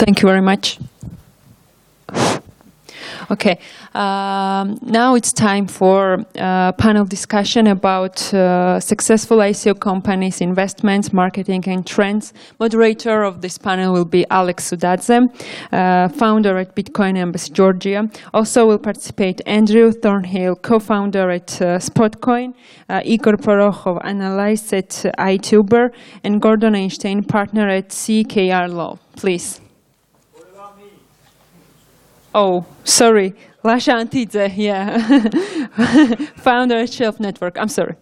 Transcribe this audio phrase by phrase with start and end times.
[0.00, 0.78] Thank you very much.
[3.30, 3.60] Okay,
[3.94, 11.62] um, now it's time for uh, panel discussion about uh, successful ICO companies, investments, marketing,
[11.68, 12.32] and trends.
[12.58, 15.28] Moderator of this panel will be Alex Sudadze,
[15.70, 18.10] uh, founder at Bitcoin Embassy Georgia.
[18.32, 22.54] Also will participate Andrew Thornhill, co-founder at uh, Spotcoin,
[22.88, 24.88] uh, Igor Porokhov, analyst at
[25.18, 25.92] iTuber,
[26.24, 28.98] and Gordon Einstein, partner at CKR Law.
[29.14, 29.60] Please.
[32.34, 33.34] Oh, sorry.
[33.64, 34.98] Lasha Antidze, yeah.
[36.36, 37.58] Founder Shelf Network.
[37.58, 37.96] I'm sorry.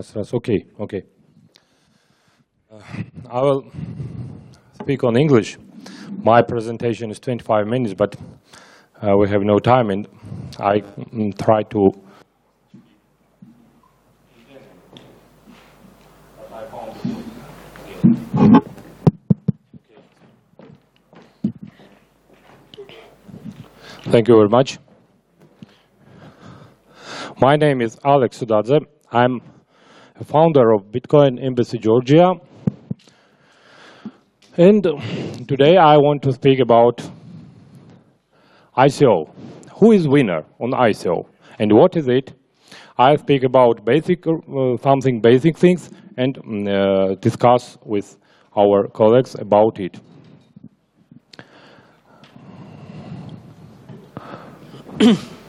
[0.00, 0.32] Russ, Russ.
[0.32, 1.02] Okay, okay.
[2.72, 2.80] Uh,
[3.28, 3.70] I will
[4.80, 5.58] speak on English.
[6.22, 8.16] My presentation is 25 minutes, but
[9.02, 10.08] uh, we have no time, and
[10.58, 11.92] I mm, try to.
[24.04, 24.78] Thank you very much.
[27.38, 28.86] My name is Alex Sudadze.
[29.12, 29.42] I'm
[30.24, 32.34] founder of Bitcoin Embassy Georgia.
[34.56, 34.82] And
[35.48, 37.00] today I want to speak about
[38.76, 39.30] ICO.
[39.76, 41.26] Who is winner on ICO
[41.58, 42.32] and what is it?
[42.98, 48.18] I'll speak about basic, uh, something basic things and mm, uh, discuss with
[48.56, 49.98] our colleagues about it.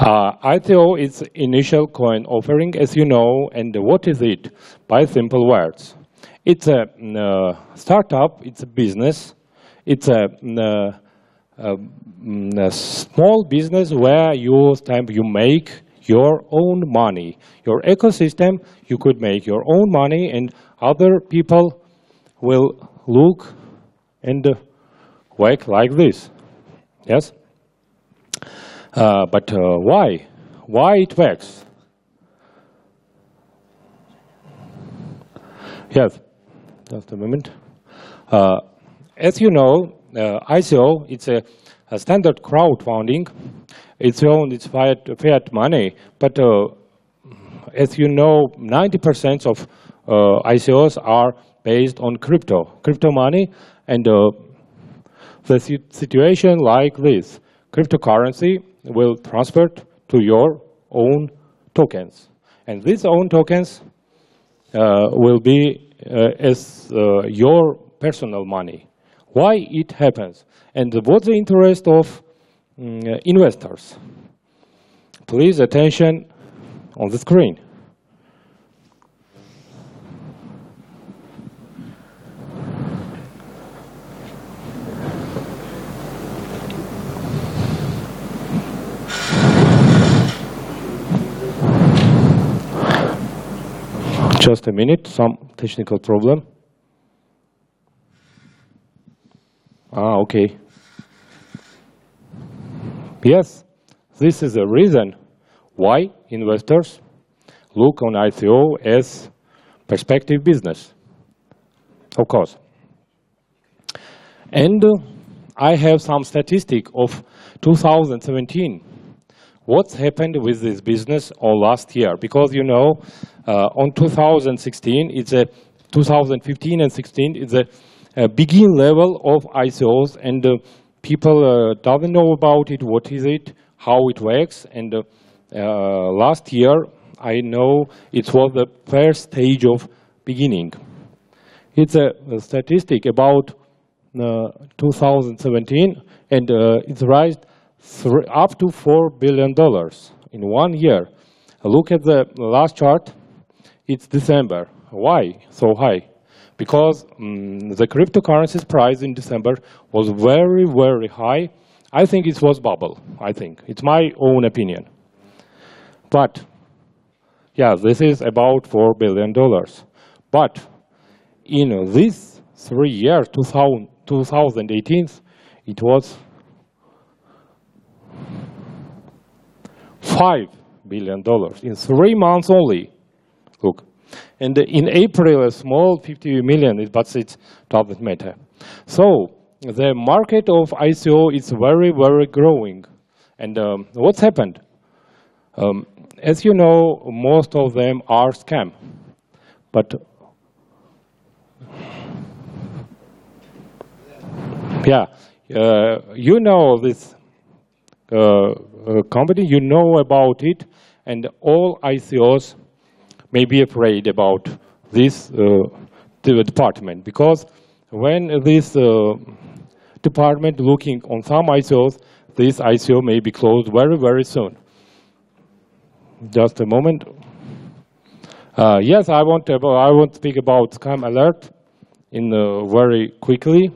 [0.00, 4.52] Uh, ICO is initial coin offering, as you know, and what is it?
[4.86, 5.96] By simple words.
[6.44, 9.34] It's a mm, uh, startup, it's a business,
[9.86, 10.94] it's a, mm,
[11.58, 11.76] uh,
[12.22, 14.72] mm, a small business where you,
[15.08, 17.36] you make your own money.
[17.66, 21.82] Your ecosystem, you could make your own money and other people
[22.40, 23.52] will look
[24.22, 24.46] and
[25.36, 26.30] work like this.
[27.04, 27.32] Yes?
[28.98, 30.26] Uh, but uh, why?
[30.66, 31.64] Why it works?
[35.90, 36.18] Yes,
[36.90, 37.50] just a moment.
[38.28, 38.58] Uh,
[39.16, 41.44] as you know, uh, ICO, it's a,
[41.92, 43.28] a, standard crowdfunding.
[44.00, 45.94] It's own, it's fiat, fiat money.
[46.18, 46.66] But uh,
[47.74, 49.68] as you know, 90% of
[50.08, 53.52] ICOs are based on crypto, crypto money.
[53.86, 55.60] And the
[55.90, 57.38] situation like this,
[57.72, 59.68] cryptocurrency will transfer
[60.08, 61.30] to your own
[61.74, 62.28] tokens.
[62.66, 63.82] And these own tokens
[64.74, 68.88] uh, will be uh, as uh, your personal money.
[69.28, 70.44] Why it happens?
[70.74, 72.22] And what's the interest of
[72.78, 73.96] um, investors?
[75.26, 76.26] Please attention
[76.96, 77.58] on the screen.
[94.48, 96.46] Just a minute, some technical problem.
[99.92, 100.56] Ah, okay.
[103.22, 103.64] Yes,
[104.18, 105.14] this is a reason
[105.76, 107.02] why investors
[107.74, 109.28] look on ICO as
[109.86, 110.94] perspective business,
[112.16, 112.56] of course.
[114.50, 114.94] And uh,
[115.58, 117.22] I have some statistic of
[117.60, 118.87] 2017
[119.68, 122.16] what's happened with this business all last year.
[122.18, 123.02] Because, you know,
[123.46, 125.44] uh, on 2016, it's a
[125.92, 127.64] 2015 and 16, it's a,
[128.16, 130.56] a begin level of ICOs, and uh,
[131.02, 135.02] people uh, doesn't know about it, what is it, how it works, and uh,
[135.54, 136.74] uh, last year,
[137.20, 139.86] I know it was the first stage of
[140.24, 140.72] beginning.
[141.76, 143.50] It's a, a statistic about
[144.18, 144.48] uh,
[144.78, 146.00] 2017,
[146.30, 146.50] and
[146.88, 147.44] it's raised
[148.34, 149.54] up to $4 billion
[150.32, 151.08] in one year.
[151.64, 153.12] Look at the last chart.
[153.86, 154.68] It's December.
[154.90, 156.08] Why so high?
[156.56, 159.54] Because um, the cryptocurrency's price in December
[159.92, 161.50] was very, very high.
[161.92, 163.62] I think it was bubble, I think.
[163.66, 164.88] It's my own opinion.
[166.10, 166.44] But,
[167.54, 169.32] yeah, this is about $4 billion.
[170.30, 170.66] But
[171.44, 175.06] in this three years, 2000, 2018,
[175.66, 176.18] it was
[180.00, 180.48] five
[180.88, 182.90] billion dollars in three months only.
[183.62, 183.84] Look,
[184.40, 187.36] and in April, a small 50 million, but it
[187.68, 188.34] doesn't matter.
[188.86, 192.84] So the market of ICO is very, very growing.
[193.38, 194.60] And um, what's happened?
[195.56, 195.86] Um,
[196.22, 198.72] as you know, most of them are scam.
[199.72, 199.92] But
[204.86, 205.06] yeah,
[205.54, 207.14] uh, you know this
[208.10, 210.64] company, you know about it,
[211.06, 212.54] and all ICOs
[213.32, 214.48] may be afraid about
[214.92, 215.62] this uh,
[216.22, 217.44] department because
[217.90, 219.14] when this uh,
[220.02, 221.98] department looking on some ICOs,
[222.36, 224.56] this ICO may be closed very, very soon.
[226.30, 227.04] Just a moment.
[228.56, 231.50] Uh, yes, I want to, I want to speak about scam alert
[232.12, 233.70] in uh, very quickly.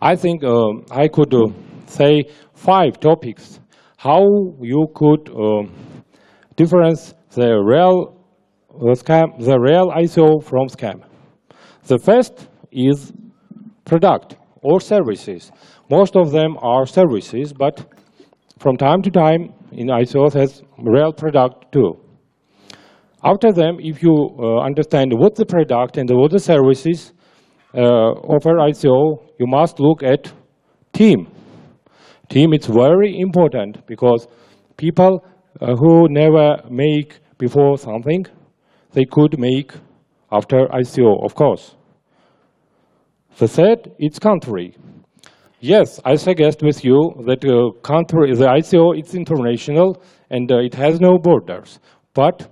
[0.00, 1.48] I think uh, I could uh,
[1.86, 2.24] say
[2.56, 3.60] five topics
[3.98, 4.24] how
[4.60, 5.62] you could uh,
[6.56, 8.16] difference the real
[8.94, 11.02] scam, the real ICO from scam.
[11.84, 13.12] The first is
[13.84, 15.52] product or services.
[15.90, 17.86] Most of them are services, but
[18.58, 21.98] from time to time in ICOs has real product too.
[23.22, 27.12] After them, if you uh, understand what the product and what the services
[27.74, 30.32] uh, offer ICO, you must look at
[30.92, 31.28] team.
[32.28, 34.26] Team it's very important because
[34.76, 35.24] people
[35.60, 38.26] uh, who never make before something,
[38.92, 39.72] they could make
[40.32, 41.76] after ICO, of course.
[43.38, 44.74] The third, it's country.
[45.60, 50.74] Yes, I suggest with you that uh, country, the ICO is international and uh, it
[50.74, 51.78] has no borders.
[52.14, 52.48] But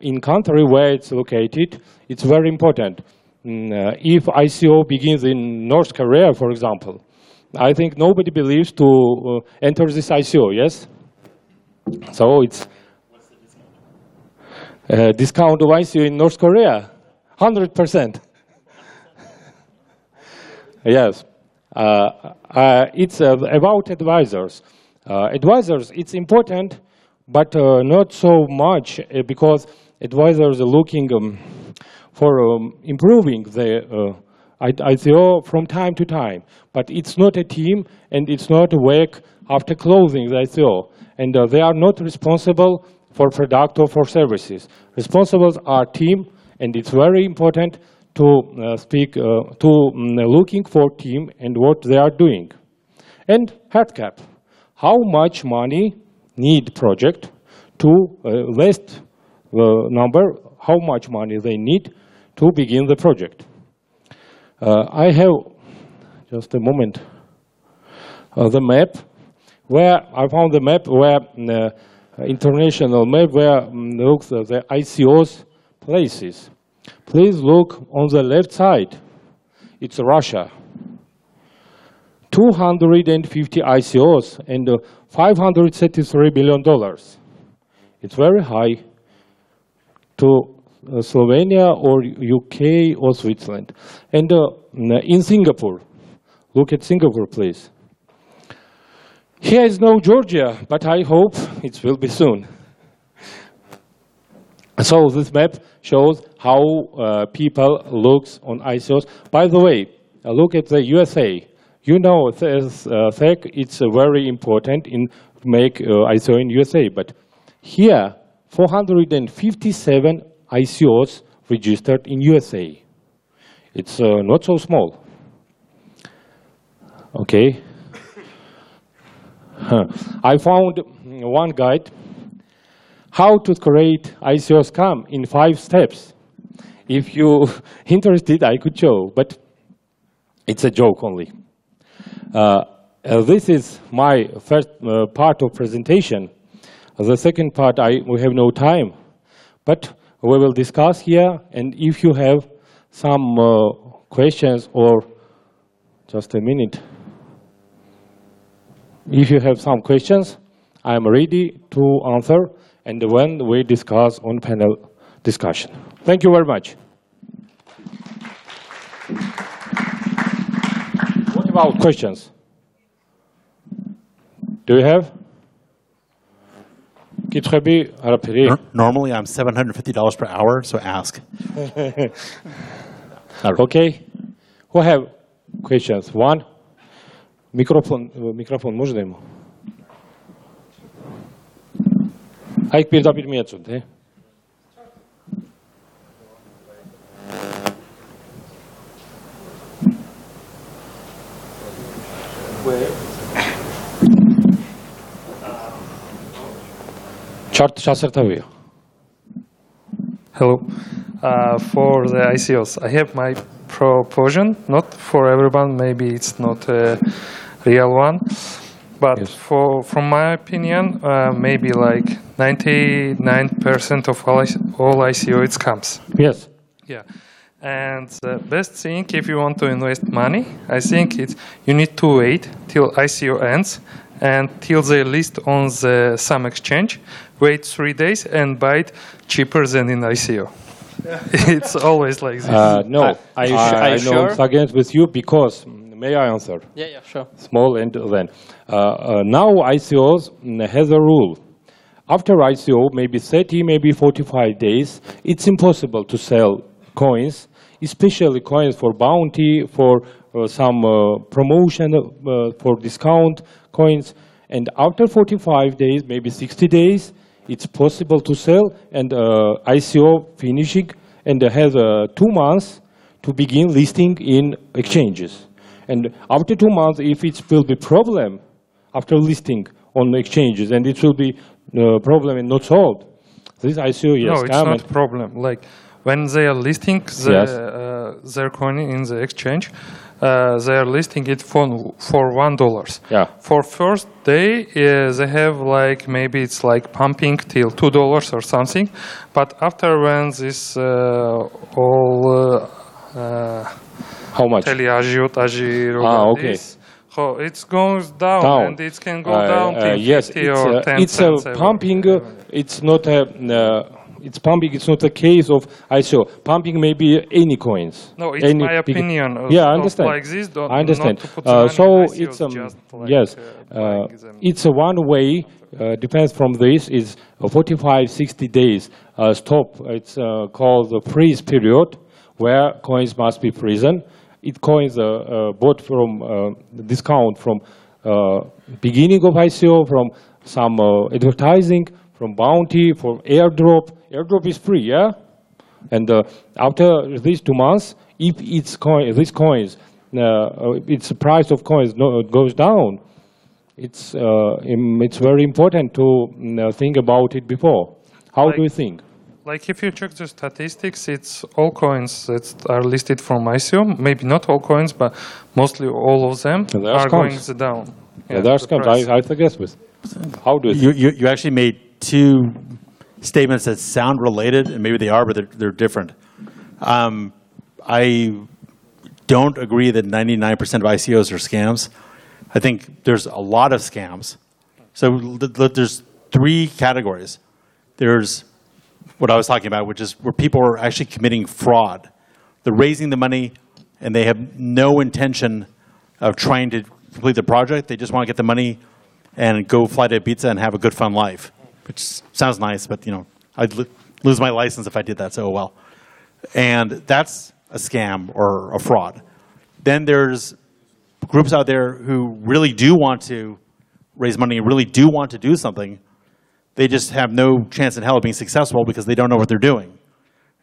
[0.00, 3.02] in country where it's located, it's very important.
[3.44, 7.04] Mm, uh, if ICO begins in North Korea, for example,
[7.56, 10.86] I think nobody believes to uh, enter this ICO, yes?
[12.12, 12.68] So it's
[14.90, 16.90] uh, discount of ICO in North Korea,
[17.40, 18.20] 100%.
[20.84, 21.24] yes.
[21.74, 22.10] Uh,
[22.50, 24.62] uh, it's uh, about advisors.
[25.06, 26.80] advisors, it's important,
[27.28, 29.66] but not so much because
[30.00, 31.38] advisors are looking um,
[32.12, 34.14] for um, improving the
[34.60, 36.42] ICO from time to time.
[36.72, 40.90] But it's not a team and it's not work after closing I ICO.
[41.18, 44.68] And uh, they are not responsible for product or for services.
[44.96, 46.26] Responsible are team
[46.60, 47.78] and it's very important
[48.14, 49.20] to uh, speak, uh,
[49.60, 52.50] to um, looking for team and what they are doing.
[53.28, 54.20] And hard cap,
[54.74, 55.96] how much money
[56.36, 57.30] need project
[57.78, 57.88] to
[58.24, 59.02] uh, list
[59.52, 60.22] the number,
[60.60, 61.94] how much money they need
[62.36, 63.47] to begin the project.
[64.60, 65.30] Uh, I have,
[66.30, 67.00] just a moment,
[68.36, 68.96] uh, the map,
[69.68, 71.70] where I found the map where uh,
[72.24, 75.44] international map where um, looks the ICOs
[75.80, 76.50] places.
[77.06, 78.98] Please look on the left side.
[79.80, 80.50] It's Russia.
[82.32, 84.76] 250 ICOs and uh,
[85.12, 86.62] $533 billion.
[88.02, 88.82] It's very high
[90.18, 93.72] to Slovenia or UK or Switzerland.
[94.12, 94.50] And uh,
[95.02, 95.80] in Singapore,
[96.54, 97.70] look at Singapore, please.
[99.40, 102.46] Here is no Georgia, but I hope it will be soon.
[104.82, 106.62] So this map shows how
[106.98, 109.06] uh, people looks on ICOs.
[109.30, 109.86] By the way,
[110.24, 111.46] uh, look at the USA.
[111.82, 115.08] You know, this, uh, it's very important in
[115.44, 117.12] make uh, ICO in USA, but
[117.60, 118.14] here
[118.48, 122.82] 457 ICOs registered in USA.
[123.74, 125.04] It's uh, not so small.
[127.14, 127.62] Okay.
[130.22, 131.90] I found one guide
[133.10, 136.12] how to create ICO scam in five steps.
[136.88, 137.48] If you
[137.86, 139.36] interested, I could show, but
[140.46, 141.32] it's a joke only.
[142.34, 142.64] Uh,
[143.04, 146.30] uh, this is my first uh, part of presentation.
[146.96, 148.92] The second part, I, we have no time,
[149.64, 152.48] but we will discuss here, and if you have
[152.90, 155.02] some uh, questions or
[156.06, 156.80] just a minute.
[159.10, 160.38] If you have some questions,
[160.84, 162.48] I am ready to answer
[162.84, 164.90] and when we discuss on panel
[165.22, 165.70] discussion.
[166.04, 166.76] Thank you very much.
[171.34, 172.30] What about questions?
[174.66, 175.17] Do you have?
[178.72, 181.20] Normally, I'm $750 per hour, so ask.
[183.60, 184.00] okay.
[184.72, 185.00] Who have
[185.62, 186.14] questions?
[186.14, 186.44] One?
[187.52, 189.22] Mikrofon, mikrofon može da imamo?
[192.72, 193.82] Hajde pirda-bir mječu, de?
[207.58, 208.42] Chart şaşırtıyor.
[210.32, 210.54] Hello.
[210.54, 213.34] Uh, for the ICOs, I have my
[213.68, 214.56] proposition.
[214.68, 216.98] Not for everyone, maybe it's not a
[217.66, 218.18] real one,
[219.00, 219.34] but Yes.
[219.34, 224.44] for from my opinion, uh, maybe like 99% of all,
[224.78, 226.00] all ICO it comes.
[226.18, 226.48] Yes.
[226.86, 227.02] Yeah.
[227.62, 231.34] And the best thing if you want to invest money, I think it's
[231.66, 233.80] you need to wait till ICO ends
[234.20, 237.00] and till they list on the some exchange.
[237.40, 238.92] Wait three days and buy it
[239.28, 240.50] cheaper than in ICO.
[241.48, 242.48] it's always like this.
[242.48, 244.30] Uh, no, Are- are you su- are I, you I know sure?
[244.32, 246.60] I'm against with you because, may I answer?
[246.74, 247.26] Yeah, yeah, sure.
[247.36, 248.28] small and then.
[248.68, 251.38] Uh, uh, now ICOs mm, has a rule.
[252.08, 256.62] After ICO, maybe 30, maybe 45 days, it's impossible to sell
[256.96, 257.46] coins,
[257.82, 260.00] especially coins for bounty, for
[260.34, 263.42] uh, some uh, promotion, uh, for discount
[263.72, 264.14] coins.
[264.50, 267.12] And after 45 days, maybe 60 days,
[267.48, 269.18] it's possible to sell and uh,
[269.66, 270.90] ICO finishing
[271.26, 272.80] and has uh, two months
[273.22, 275.46] to begin listing in exchanges.
[275.88, 278.40] And after two months, if it will be problem
[278.94, 281.30] after listing on exchanges, and it will be
[281.76, 283.04] uh, problem and not solved,
[283.60, 285.34] this ICO yes, no, it's not a problem.
[285.34, 285.64] Like
[286.04, 287.50] when they are listing the, Yes.
[287.50, 289.70] uh, their coin in the exchange,
[290.20, 293.00] uh, they are listing it for for one dollars.
[293.10, 293.26] Yeah.
[293.40, 298.40] For first day, uh, they have like maybe it's like pumping till two dollars or
[298.42, 298.88] something,
[299.34, 300.82] but after when this uh,
[301.76, 303.64] all uh, uh,
[304.32, 304.64] how much?
[306.04, 306.52] Ah, okay.
[307.10, 308.66] so it goes down, Down.
[308.66, 311.52] and it can go Uh, down uh, till yes, it's or a, 10 it's a
[311.56, 312.06] pumping.
[312.06, 312.20] uh,
[312.50, 313.26] It's not a.
[314.22, 314.74] It's pumping.
[314.74, 316.44] It's not a case of ICO.
[316.44, 318.14] Pumping may be any coins.
[318.16, 319.46] No, it's any my opinion.
[319.50, 320.08] Yeah, I understand.
[320.08, 321.18] Like this, don't, I understand.
[321.18, 322.50] Not to put the Uh, so it's um,
[322.92, 323.36] like, yes,
[323.70, 324.06] uh, uh,
[324.40, 325.44] it's a one way.
[325.78, 329.76] Uh, depends from this is uh, 45, 60 days uh, stop.
[329.86, 331.98] It's uh, called the freeze period,
[332.38, 334.02] where coins must be frozen.
[334.42, 336.50] It coins bought from uh,
[336.86, 337.60] discount from
[338.04, 338.40] uh,
[338.80, 340.10] beginning of ICO, from
[340.44, 343.90] some uh, advertising, from bounty, from airdrop.
[344.12, 345.10] Airdrop is free, yeah.
[345.90, 346.22] And uh,
[346.56, 349.76] after these two months, if it's coin, these coins,
[350.16, 352.98] uh, uh, its price of coins no, goes down,
[353.76, 354.56] it's uh,
[355.00, 357.94] it's very important to mm, uh, think about it before.
[358.34, 359.02] How do you think?
[359.44, 363.98] Like if you check the statistics, it's all coins that are listed from ICO.
[363.98, 365.14] Maybe not all coins, but
[365.54, 367.46] mostly all of them And are going coins.
[367.46, 367.94] the down.
[368.28, 368.84] Yeah, there's the comes.
[368.84, 369.06] price.
[369.08, 369.76] I, I suggest with.
[370.44, 370.74] How do you?
[370.74, 372.52] You, you, you actually made two
[373.20, 376.12] statements that sound related, and maybe they are, but they're, they're different.
[376.80, 377.32] Um,
[377.86, 378.36] I
[379.26, 381.90] don't agree that 99% of ICOs are scams.
[382.54, 384.36] I think there's a lot of scams.
[384.94, 387.38] So there's three categories.
[387.96, 388.44] There's
[389.18, 392.10] what I was talking about, which is where people are actually committing fraud.
[392.62, 393.52] They're raising the money,
[394.00, 395.66] and they have no intention
[396.20, 397.88] of trying to complete the project.
[397.88, 398.78] They just want to get the money
[399.36, 401.52] and go fly to Ibiza and have a good, fun life,
[401.88, 403.26] which sounds nice, but you know,
[403.56, 403.86] I'd lo-
[404.22, 405.32] lose my license if I did that.
[405.32, 405.74] So oh well,
[406.54, 409.22] and that's a scam or a fraud.
[409.82, 410.54] Then there's
[411.26, 413.58] groups out there who really do want to
[414.16, 415.98] raise money and really do want to do something.
[416.74, 419.48] They just have no chance in hell of being successful because they don't know what
[419.48, 419.98] they're doing.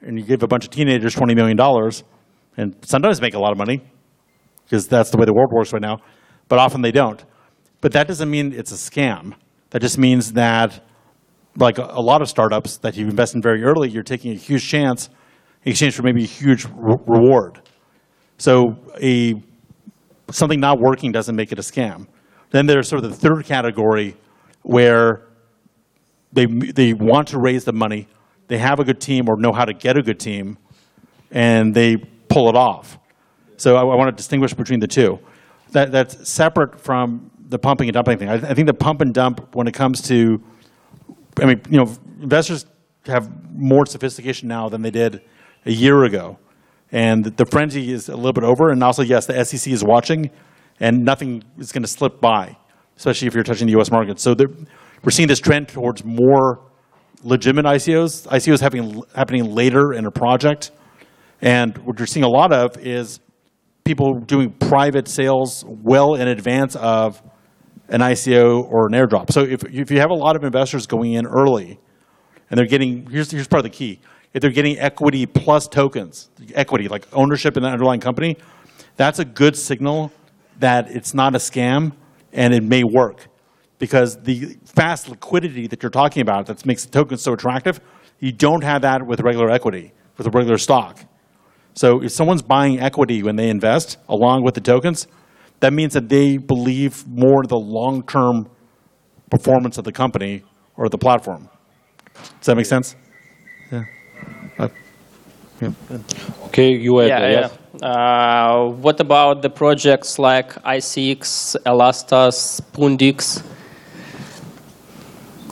[0.02, 1.60] And you give a bunch of teenagers $20 million,
[2.58, 3.82] and sometimes make a lot of money
[4.66, 6.00] because that's the way the world works right now,
[6.48, 7.24] but often they don't.
[7.82, 9.34] But that doesn't mean it's a scam.
[9.70, 10.84] That just means that,
[11.58, 14.68] like a, lot of startups that you invest in very early, you're taking a huge
[14.68, 15.10] chance
[15.64, 17.62] in exchange for maybe a huge re- reward.
[18.38, 19.42] So a
[20.32, 22.08] something not working doesn't make it a scam.
[22.52, 24.16] Then there's sort of the third category
[24.64, 25.28] where
[26.34, 28.08] they, they want to raise the money,
[28.48, 30.58] they have a good team or know how to get a good team,
[31.32, 31.98] and they
[32.28, 32.98] pull it off.
[33.58, 35.20] So I, I want to distinguish between the two.
[35.72, 38.30] That, that's separate from the pumping and dumping thing.
[38.30, 40.42] I, I think the pump and dump, when it comes to,
[41.42, 42.66] I mean, you know, investors
[43.08, 45.22] have more sophistication now than they did
[45.66, 46.38] a year ago.
[46.92, 48.70] And the frenzy is a little bit over.
[48.70, 50.30] And also, yes, the SEC is watching,
[50.80, 52.58] and nothing is going to slip by,
[52.98, 53.92] especially if you're touching the U.S.
[53.92, 54.20] market.
[54.20, 54.36] So
[55.04, 56.62] we're seeing this trend towards more
[57.24, 60.72] legitimate ICOs, ICOs having, happening later in a project.
[61.42, 63.20] And what you're seeing a lot of is
[63.84, 67.22] people doing private sales well in advance of
[67.90, 69.32] an ICO or an airdrop.
[69.32, 71.80] So if, if you have a lot of investors going in early
[72.50, 74.00] and they're getting, here's, here's part of the key.
[74.34, 78.38] If they're getting equity plus tokens, equity, like ownership in the underlying company,
[78.98, 80.12] that's a good signal
[80.60, 81.94] that it's not a scam
[82.34, 83.28] and it may work.
[83.78, 87.80] Because the fast liquidity that you're talking about that makes the tokens so attractive,
[88.20, 91.00] you don't have that with regular equity, with a regular stock.
[91.74, 95.08] So if someone's buying equity when they invest along with the tokens,
[95.60, 98.48] that means that they believe more in the long-term
[99.30, 100.44] performance of the company
[100.78, 101.50] or the platform.
[102.40, 102.96] Does that make sense?
[103.72, 103.84] Yeah.
[104.58, 104.68] Uh,
[105.62, 105.72] yeah.
[106.46, 107.58] Okay, you add, Yeah, yes?
[107.82, 107.88] yeah.
[107.88, 113.44] Uh, what about the projects like ICX, Elastos, Pundi X?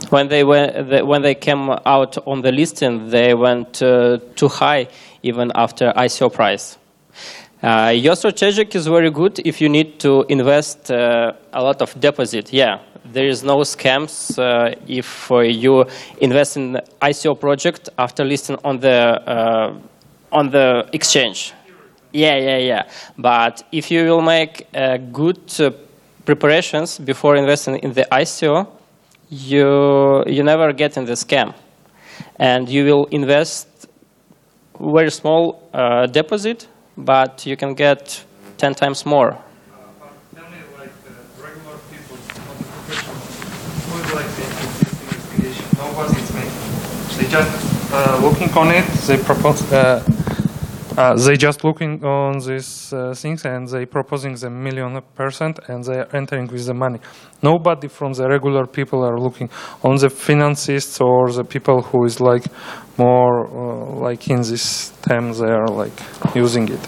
[0.09, 4.87] When they went, when they came out on the listing, they went uh, too high
[5.23, 6.77] even after ICO price.
[7.63, 11.97] Uh, your strategic is very good if you need to invest uh, a lot of
[11.97, 12.51] deposit.
[12.51, 15.85] Yeah, there is no scams uh, if uh, you
[16.19, 19.77] invest in ICO project after listing on the uh,
[20.33, 21.53] on the exchange.
[22.11, 22.83] Yeah, yeah, yeah.
[23.17, 25.39] But if you will make uh, good
[26.25, 28.67] preparations before investing in the ICO,
[29.29, 31.53] you you never get in the scam,
[32.35, 33.87] and you will invest
[34.81, 35.61] very small
[36.11, 38.23] deposit, but you can get
[38.57, 39.37] ten times more.
[47.17, 48.85] They just uh, looking on it.
[49.07, 49.61] They propose.
[49.71, 50.03] Uh,
[50.97, 55.83] uh, they just looking on these uh, things and they proposing the million percent and
[55.83, 56.99] they are entering with the money.
[57.41, 59.49] Nobody from the regular people are looking
[59.83, 62.45] on the financists or the people who is like
[62.97, 65.97] more uh, like in this term they are like
[66.35, 66.87] using it.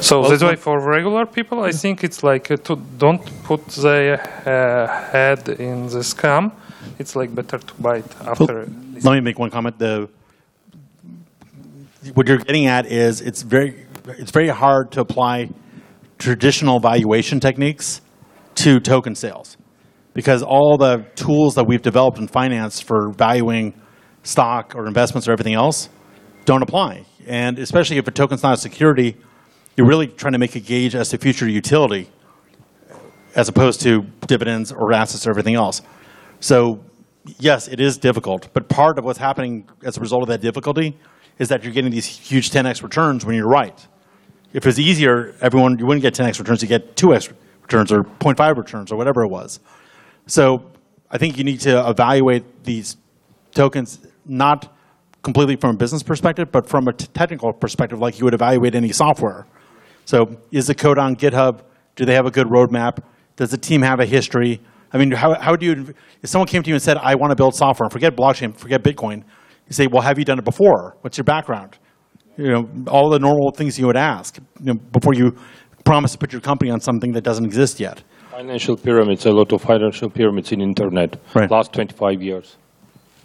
[0.00, 4.20] So that's why for regular people, I think it's like uh, to don't put their
[4.46, 6.52] uh, head in the scam.
[7.00, 8.66] It's like better to buy it after.
[9.02, 9.78] Let me make one comment.
[9.78, 10.08] The
[12.14, 15.50] what you're getting at is it's very it's very hard to apply
[16.18, 18.00] traditional valuation techniques
[18.54, 19.56] to token sales
[20.14, 23.74] because all the tools that we've developed in finance for valuing
[24.22, 25.88] stock or investments or everything else
[26.44, 27.04] don't apply.
[27.26, 29.16] And especially if a token's not a security,
[29.76, 32.08] you're really trying to make a gauge as to future utility
[33.34, 35.82] as opposed to dividends or assets or everything else.
[36.40, 36.82] So
[37.38, 40.96] yes, it is difficult, but part of what's happening as a result of that difficulty
[41.38, 43.86] is that you're getting these huge 10x returns when you're right.
[44.52, 48.04] If it was easier, everyone you wouldn't get 10x returns, you get 2x returns or
[48.04, 49.60] 0.5 returns or whatever it was.
[50.26, 50.70] So
[51.10, 52.96] I think you need to evaluate these
[53.52, 54.72] tokens not
[55.22, 58.74] completely from a business perspective, but from a t- technical perspective, like you would evaluate
[58.74, 59.46] any software.
[60.04, 61.62] So is the code on GitHub?
[61.96, 63.02] Do they have a good roadmap?
[63.34, 64.60] Does the team have a history?
[64.92, 67.32] I mean, how, how do you, if someone came to you and said, I want
[67.32, 69.24] to build software, forget blockchain, forget Bitcoin,
[69.68, 70.96] you say, well, have you done it before?
[71.00, 71.78] What's your background?
[72.36, 75.36] You know, all the normal things you would ask you know, before you
[75.84, 78.02] promise to put your company on something that doesn't exist yet.
[78.30, 81.50] Financial pyramids, a lot of financial pyramids in internet, Right.
[81.50, 82.56] last 25 years.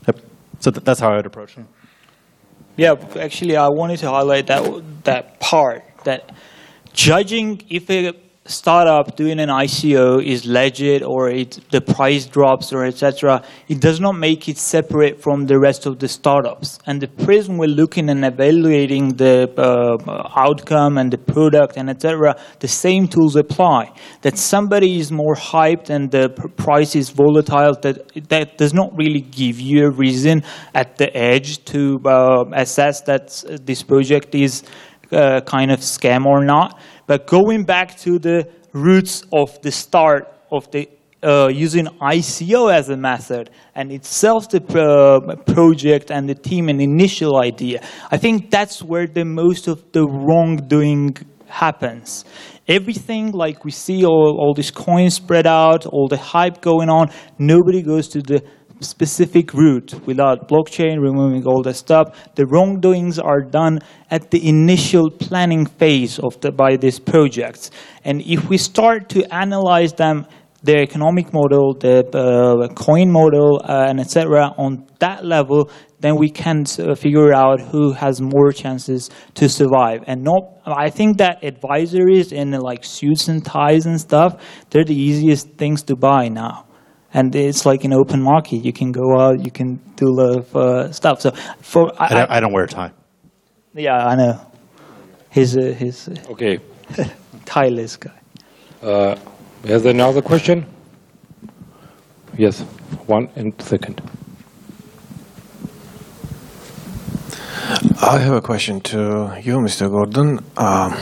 [0.08, 0.20] Yep.
[0.60, 1.66] So th- that's how I would approach it.
[2.78, 4.64] Yeah, actually, I wanted to highlight that
[5.04, 6.32] that part that
[6.94, 8.14] judging if a
[8.52, 13.44] startup doing an ICO is legit or it, the price drops or etc.
[13.68, 16.80] It does not make it separate from the rest of the startups.
[16.86, 22.36] And the prism we're looking and evaluating the uh, outcome and the product and etc.
[22.60, 23.94] The same tools apply.
[24.22, 27.76] That somebody is more hyped and the pr- price is volatile.
[27.82, 33.02] That that does not really give you a reason at the edge to uh, assess
[33.02, 34.64] that uh, this project is
[35.12, 36.80] uh, kind of scam or not.
[37.12, 40.88] But going back to the roots of the start of the
[41.22, 46.82] uh, using ICO as a method and itself the uh, project and the team and
[46.82, 52.24] initial idea, I think that's where the most of the wrongdoing happens.
[52.66, 57.12] Everything like we see all, all these coins spread out, all the hype going on,
[57.38, 58.42] nobody goes to the
[58.82, 62.36] specific route without blockchain, removing all the stuff.
[62.36, 67.72] The wrongdoings are done at the initial planning phase of the, by these projects.
[68.04, 70.26] And if we start to analyze them,
[70.64, 74.54] the economic model, the uh, coin model, uh, and etc.
[74.58, 80.04] on that level, then we can uh, figure out who has more chances to survive.
[80.06, 84.36] And not, I think that advisories in like suits and ties and stuff,
[84.70, 86.68] they're the easiest things to buy now
[87.14, 88.58] and it's like an open market.
[88.66, 91.22] You can go out, you can do a lot of uh, stuff.
[91.22, 92.92] So for I, don't, I don't wear a tie.
[93.74, 94.40] yeah, I know.
[95.32, 96.60] He's a he's a Okay.
[97.46, 98.12] tireless guy.
[98.82, 99.16] Uh,
[99.64, 100.66] Is there another question?
[102.38, 102.62] Yes,
[103.08, 104.02] one and second.
[108.02, 108.98] I have a question to
[109.44, 109.90] you, Mr.
[109.90, 110.40] Gordon.
[110.58, 110.96] Um,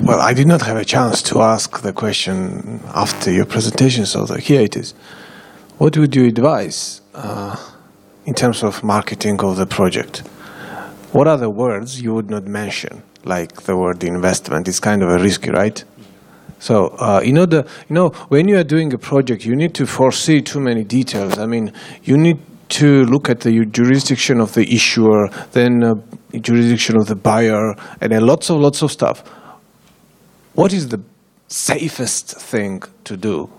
[0.00, 4.24] well, I did not have a chance to ask the question after your presentation, so
[4.36, 4.94] here it is.
[5.78, 7.56] What would you advise uh,
[8.24, 10.18] in terms of marketing of the project?
[11.12, 14.68] What are the words you would not mention, like the word investment?
[14.68, 15.84] It's kind of a risky, right?
[16.58, 19.86] So uh, know the you know when you are doing a project, you need to
[19.86, 21.38] foresee too many details.
[21.38, 25.94] I mean, you need to look at the jurisdiction of the issuer, then uh,
[26.40, 29.22] jurisdiction of the buyer, and then lots of lots of stuff.
[30.56, 31.00] What is the
[31.48, 33.50] safest thing to do,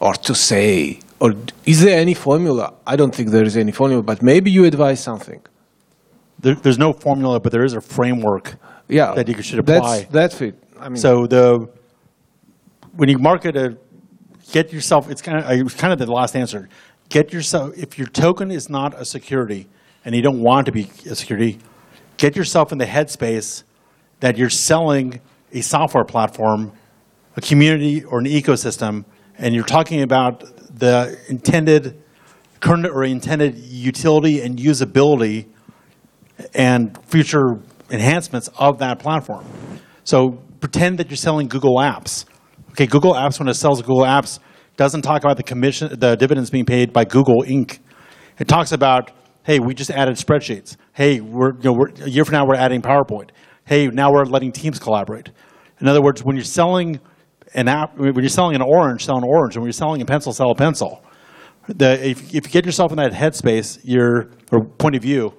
[0.00, 2.72] or to say, or is there any formula?
[2.86, 5.40] I don't think there is any formula, but maybe you advise something.
[6.40, 8.56] There, there's no formula, but there is a framework
[8.88, 10.06] Yeah, that you should apply.
[10.10, 10.54] That's, that's it.
[10.80, 11.68] I mean, So the
[12.96, 13.76] when you market a,
[14.52, 15.10] get yourself.
[15.10, 16.68] It's kind of it's kind of the last answer.
[17.08, 19.66] Get yourself if your token is not a security
[20.04, 21.58] and you don't want to be a security,
[22.16, 23.62] get yourself in the headspace
[24.20, 25.20] that you're selling
[25.52, 26.72] a software platform,
[27.36, 29.04] a community or an ecosystem,
[29.36, 30.40] and you're talking about
[30.78, 32.02] the intended
[32.60, 35.46] current or intended utility and usability
[36.54, 39.44] and future enhancements of that platform.
[40.04, 42.24] So pretend that you're selling Google Apps.
[42.70, 44.38] Okay, Google Apps when it sells Google Apps
[44.76, 47.78] doesn't talk about the commission, the dividends being paid by Google Inc.
[48.38, 49.10] It talks about,
[49.42, 50.76] hey, we just added spreadsheets.
[50.92, 53.30] Hey, we're, you know, we're, a year from now we're adding PowerPoint.
[53.68, 55.30] Hey, now we're letting teams collaborate.
[55.78, 56.98] In other words, when you're selling
[57.52, 59.56] an app, when you're selling an orange, sell an orange.
[59.56, 61.04] And when you're selling a pencil, sell a pencil.
[61.66, 65.34] The, if, if you get yourself in that headspace, your or point of view,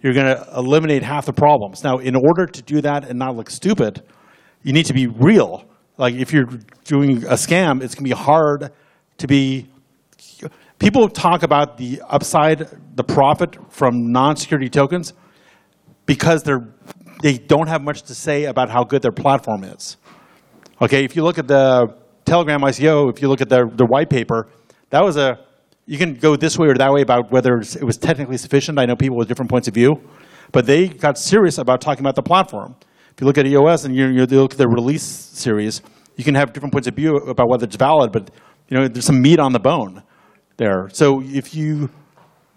[0.00, 1.84] you're going to eliminate half the problems.
[1.84, 4.02] Now, in order to do that and not look stupid,
[4.62, 5.68] you need to be real.
[5.98, 6.48] Like if you're
[6.84, 8.72] doing a scam, it's going to be hard
[9.18, 9.68] to be.
[10.78, 15.12] People talk about the upside, the profit from non-security tokens,
[16.06, 16.66] because they're
[17.26, 19.96] they don't have much to say about how good their platform is.
[20.80, 21.92] Okay, if you look at the
[22.24, 24.46] Telegram ICO, if you look at their, their white paper,
[24.90, 25.36] that was a,
[25.86, 28.78] you can go this way or that way about whether it was technically sufficient.
[28.78, 30.00] I know people with different points of view,
[30.52, 32.76] but they got serious about talking about the platform.
[33.12, 35.82] If you look at EOS and you, you look at the release series,
[36.14, 38.30] you can have different points of view about whether it's valid, but
[38.68, 40.04] you know, there's some meat on the bone
[40.58, 40.88] there.
[40.92, 41.90] So if you,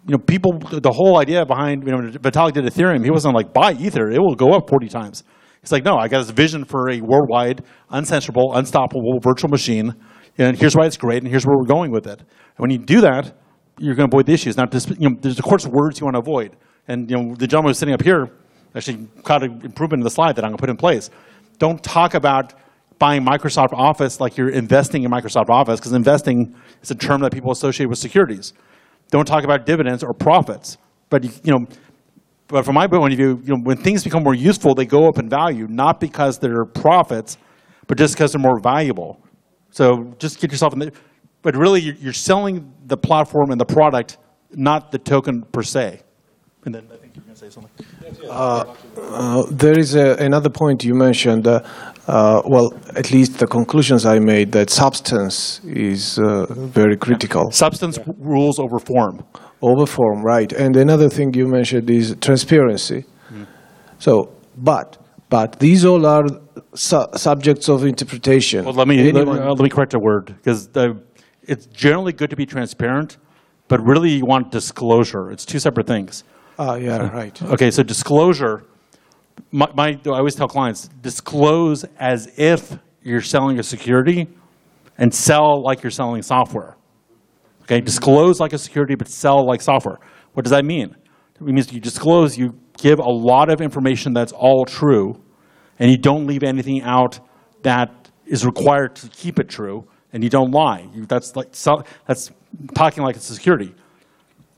[0.10, 3.54] you know, people, the whole idea behind, you know, Vitalik did Ethereum, he wasn't like,
[3.54, 5.24] buy Ether, it will go up 40 times.
[5.62, 9.94] He's like, no, I got this vision for a worldwide, uncensorable, unstoppable virtual machine,
[10.40, 12.20] and here's why it's great, and here's where we're going with it.
[12.22, 13.34] And when you do that,
[13.78, 14.58] you're going to avoid the issues.
[14.58, 16.56] Now, just, you know, there's of course words you want to avoid.
[16.88, 18.32] And you know, the gentleman who's sitting up here
[18.74, 21.12] actually caught an improvement in the slide that I'm going to put in place.
[21.60, 22.56] Don't talk about
[22.98, 27.32] buying Microsoft Office like you're investing in Microsoft Office, because investing is a term that
[27.32, 28.54] people associate with securities.
[29.12, 30.78] Don't talk about dividends or profits.
[31.10, 31.66] But you know,
[32.48, 35.08] but from my point of view, you know, when things become more useful, they go
[35.08, 37.38] up in value, not because they're profits,
[37.88, 39.20] but just because they're more valuable.
[39.72, 40.92] So just get yourself in the.
[41.42, 44.18] But really, you're, you're selling the platform and the product,
[44.52, 46.02] not the token per se.
[46.70, 47.72] And then I think you're going to say something.
[48.30, 51.48] Uh, there is a, another point you mentioned.
[51.48, 51.62] Uh,
[52.08, 57.50] uh, well, at least the conclusions I made that substance is uh, very critical.
[57.52, 59.24] Substance rules over form.
[59.64, 60.52] Over form, right?
[60.54, 63.06] And another thing you mentioned is transparency.
[63.98, 64.98] So, but
[65.30, 66.26] but these all are
[66.76, 68.64] su- subjects of interpretation.
[68.66, 70.70] Well, let me let, me- uh, let me correct a word because
[71.52, 73.18] it's generally good to be transparent,
[73.68, 75.32] but really you want disclosure.
[75.32, 76.24] It's two separate things.
[76.62, 77.42] Ah, yeah, right.
[77.42, 78.66] Okay, so disclosure.
[79.50, 84.28] My, my, I always tell clients disclose as if you're selling a security,
[84.98, 86.76] and sell like you're selling software.
[87.62, 90.00] Okay, disclose like a security, but sell like software.
[90.34, 90.98] What does that mean?
[91.36, 95.24] It means you disclose, you give a lot of information that's all true,
[95.80, 97.22] and you don't leave anything out
[97.64, 100.90] that is required to keep it true, and you don't lie.
[100.94, 102.32] You, that's like sell, that's
[102.76, 103.74] talking like it's a security.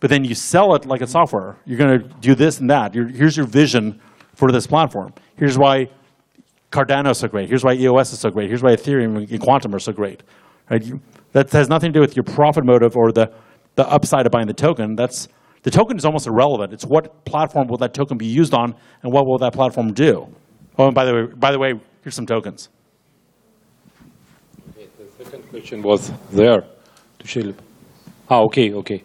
[0.01, 1.57] But then you sell it like a software.
[1.63, 2.93] You're going to do this and that.
[2.93, 4.01] You're, here's your vision
[4.33, 5.13] for this platform.
[5.37, 5.89] Here's why
[6.71, 7.47] Cardano is so great.
[7.47, 8.49] Here's why EOS is so great.
[8.49, 10.23] Here's why Ethereum and Qtum are so great.
[10.69, 10.83] Right?
[10.83, 10.99] You,
[11.33, 13.31] that has nothing to do with your profit motive or the,
[13.75, 14.95] the upside of buying the token.
[14.95, 15.27] That's,
[15.61, 16.73] the token is almost irrelevant.
[16.73, 20.27] It's what platform will that token be used on and what will that platform do.
[20.79, 22.69] Oh, and by the way, by the way here's some tokens.
[24.75, 26.63] The second question was there.
[27.19, 27.57] to Shilip.
[28.27, 29.03] Ah, okay, okay.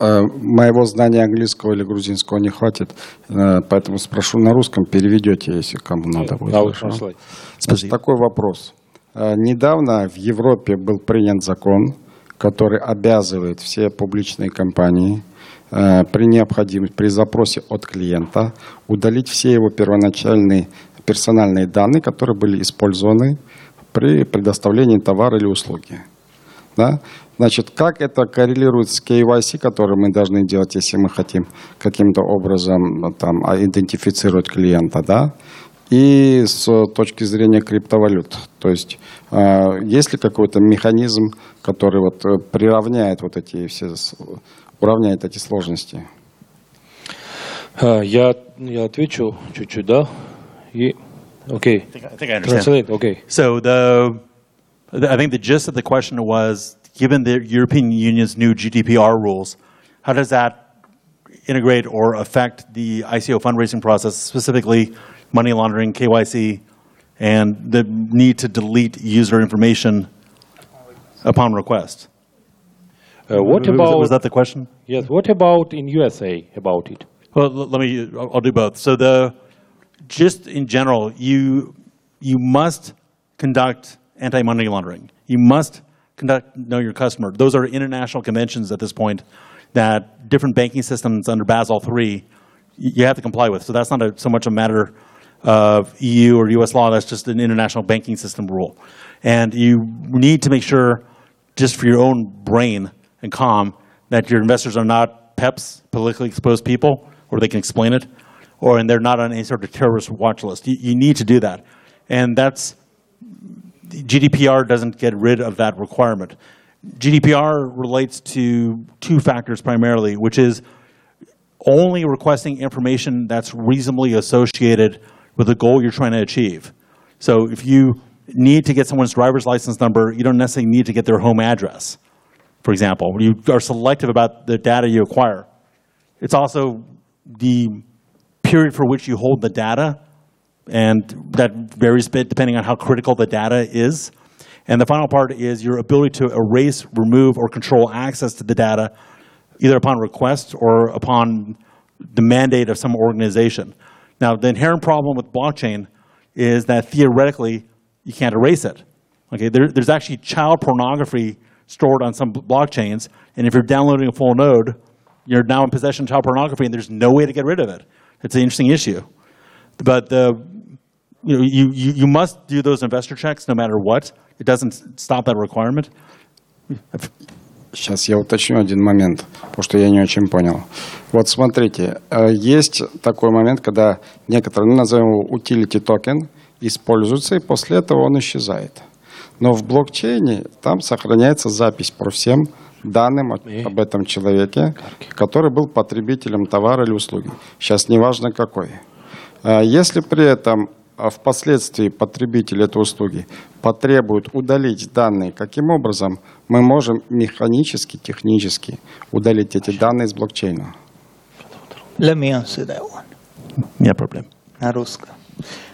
[0.00, 2.94] Э, Моего знания английского или грузинского не хватит,
[3.28, 6.54] э, поэтому спрошу на русском, переведете, если кому надо будет.
[6.54, 7.16] Translate.
[7.58, 8.72] Значит, такой вопрос.
[9.14, 11.94] Э, Недавно в Европе был принят закон,
[12.38, 15.22] который обязывает все публичные компании
[15.70, 18.52] при необходимости, при запросе от клиента
[18.88, 20.66] удалить все его первоначальные
[21.04, 23.36] персональные данные, которые были использованы
[23.92, 26.00] при предоставлении товара или услуги.
[26.76, 26.98] Да?
[27.40, 31.46] Значит, как это коррелирует с KYC, который мы должны делать, если мы хотим
[31.78, 35.32] каким-то образом э, там, а, идентифицировать клиента, да?
[35.88, 38.36] И с точки зрения криптовалют.
[38.58, 38.98] То есть,
[39.30, 39.38] э,
[39.82, 41.30] есть ли какой-то механизм,
[41.62, 43.86] который вот э, приравняет вот эти все,
[44.78, 46.06] уравняет эти сложности?
[47.80, 50.06] А, Я, я отвечу чуть-чуть, да?
[50.74, 50.94] И,
[51.48, 51.86] окей.
[51.94, 52.66] I think I understand.
[52.66, 53.24] Translate, окей.
[53.28, 54.20] So the,
[54.92, 59.20] the, I think the gist of the question was, given the European Union's new GDPR
[59.20, 59.56] rules,
[60.02, 60.84] how does that
[61.46, 64.94] integrate or affect the ICO fundraising process, specifically
[65.32, 66.60] money laundering, KYC,
[67.18, 70.08] and the need to delete user information
[71.24, 72.08] upon request?
[73.30, 74.66] Uh, what Was that- about, was that the question?
[74.86, 77.04] yes, what about in USA about it?
[77.34, 78.76] Well, let me, I'll I'll do both.
[78.76, 79.32] So the,
[80.08, 81.74] just in general, you,
[82.20, 82.92] you must
[83.38, 85.10] conduct anti-money laundering.
[85.26, 85.82] You must
[86.20, 87.32] conduct, know your customer.
[87.32, 89.24] Those are international conventions at this point
[89.72, 92.24] that different banking systems under Basel III,
[92.76, 93.62] you have to comply with.
[93.62, 94.94] So that's not a, so much a matter
[95.42, 98.76] of EU or US law, that's just an international banking system rule.
[99.22, 99.78] And you
[100.08, 101.04] need to make sure,
[101.56, 102.90] just for your own brain
[103.22, 103.74] and calm,
[104.10, 108.06] that your investors are not PEPs, politically exposed people, or they can explain it,
[108.58, 110.66] or and they're not on any sort of terrorist watch list.
[110.66, 111.64] You, you need to do that.
[112.08, 112.76] And that's,
[113.90, 116.36] GDPR doesn't get rid of that requirement.
[116.98, 120.62] GDPR relates to two factors primarily, which is
[121.66, 125.00] only requesting information that's reasonably associated
[125.36, 126.72] with the goal you're trying to achieve.
[127.18, 130.92] So if you need to get someone's driver's license number, you don't necessarily need to
[130.92, 131.98] get their home address,
[132.62, 133.14] for example.
[133.18, 135.46] You are selective about the data you acquire.
[136.20, 136.84] It's also
[137.26, 137.68] the
[138.42, 140.00] period for which you hold the data,
[140.70, 144.12] and that varies a bit depending on how critical the data is.
[144.66, 148.54] And the final part is your ability to erase, remove, or control access to the
[148.54, 148.92] data,
[149.58, 151.56] either upon request or upon
[151.98, 153.74] the mandate of some organization.
[154.20, 155.88] Now, the inherent problem with blockchain
[156.34, 157.66] is that theoretically
[158.04, 158.84] you can't erase it.
[159.32, 164.12] Okay, there, there's actually child pornography stored on some blockchains, and if you're downloading a
[164.12, 164.74] full node,
[165.26, 167.68] you're now in possession of child pornography, and there's no way to get rid of
[167.68, 167.84] it.
[168.22, 169.02] It's an interesting issue.
[169.82, 170.32] But the,
[171.24, 174.12] you, know, you, you, you must do those investor checks no matter what.
[174.38, 175.90] It doesn't stop that requirement.
[177.72, 180.62] Сейчас я уточню один момент, потому что я не очень понял.
[181.12, 186.28] Вот смотрите, э, есть такой момент, когда некоторые, ну, назовем его utility токен,
[186.60, 188.82] используется, и после этого он исчезает.
[189.38, 192.48] Но в блокчейне там сохраняется запись про всем
[192.82, 194.74] данным об этом человеке,
[195.10, 197.30] который был потребителем товара или услуги.
[197.58, 198.70] Сейчас неважно какой.
[199.42, 203.26] А Если при этом а, впоследствии потребитель этой услуги
[203.62, 208.78] потребует удалить данные, каким образом мы можем механически, технически
[209.10, 210.74] удалить эти данные из блокчейна?
[211.98, 213.64] Let me answer that one.
[213.78, 214.26] Нет проблем.
[214.58, 215.08] На русском.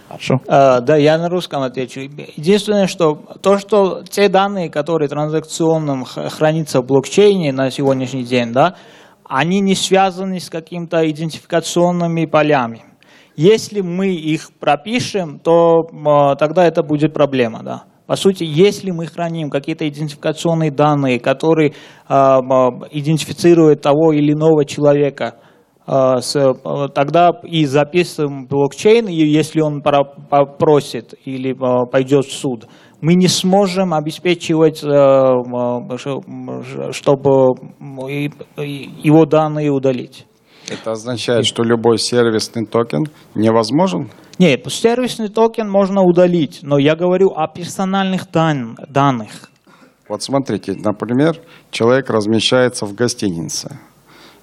[0.08, 0.36] Хорошо.
[0.46, 2.00] А, да, я на русском отвечу.
[2.00, 8.76] Единственное, что то, что те данные, которые транзакционным хранятся в блокчейне на сегодняшний день, да,
[9.24, 12.84] они не связаны с какими-то идентификационными полями.
[13.36, 17.84] Если мы их пропишем, то м, тогда это будет проблема, да.
[18.06, 21.74] По сути, если мы храним какие-то идентификационные данные, которые
[22.08, 25.34] а, м, идентифицируют того или иного человека,
[25.86, 32.32] а, с, а, тогда и записываем блокчейн, и если он попросит или а, пойдет в
[32.32, 32.66] суд,
[33.00, 35.34] мы не сможем обеспечивать, а,
[36.92, 37.54] чтобы
[38.56, 40.25] его данные удалить.
[40.68, 44.10] Это означает, что любой сервисный токен невозможен?
[44.38, 49.50] Нет, сервисный токен можно удалить, но я говорю о персональных дан- данных.
[50.08, 51.36] Вот смотрите, например,
[51.70, 53.78] человек размещается в гостинице.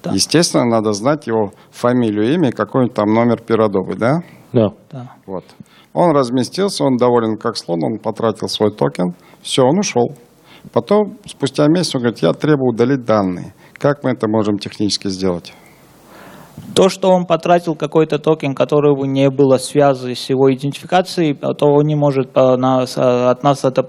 [0.02, 0.10] Да.
[0.12, 4.20] Естественно, надо знать его фамилию, имя, какой-нибудь там номер пиродовый, да?
[4.52, 4.74] No.
[4.92, 5.12] Да.
[5.26, 5.44] Вот.
[5.94, 10.14] Он разместился, он доволен как слон, он потратил свой токен, все, он ушел.
[10.72, 13.54] Потом, спустя месяц, он говорит, я требую удалить данные.
[13.74, 15.54] Как мы это можем технически сделать?
[16.74, 21.86] То, что он потратил какой-то токен, которого не было связи с его идентификацией, то он
[21.86, 23.82] не может по нас, от нас это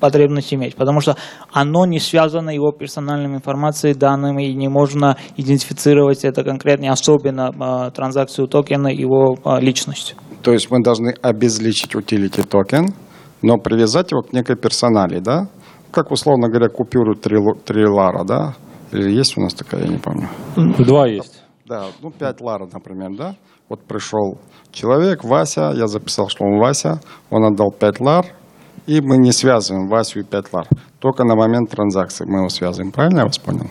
[0.00, 1.16] потребность иметь, потому что
[1.52, 8.48] оно не связано его персональными информацией, данными, и не можно идентифицировать это конкретно, особенно транзакцию
[8.48, 10.16] токена, его личность.
[10.42, 12.94] То есть мы должны обезличить утилити токен,
[13.42, 15.48] но привязать его к некой персонали, да?
[15.90, 18.54] Как, условно говоря, купюру 3, 3 лара, да?
[18.92, 20.28] Или есть у нас такая, я не помню.
[20.56, 21.42] Два есть.
[21.66, 23.36] Да, ну 5 лара, например, да?
[23.68, 24.38] Вот пришел
[24.72, 27.00] человек, Вася, я записал, что он Вася,
[27.30, 28.26] он отдал 5 лар,
[28.86, 30.66] и мы не связываем Васю и 5 лар.
[30.98, 32.90] Только на момент транзакции мы его связываем.
[32.90, 33.66] Правильно я вас понял?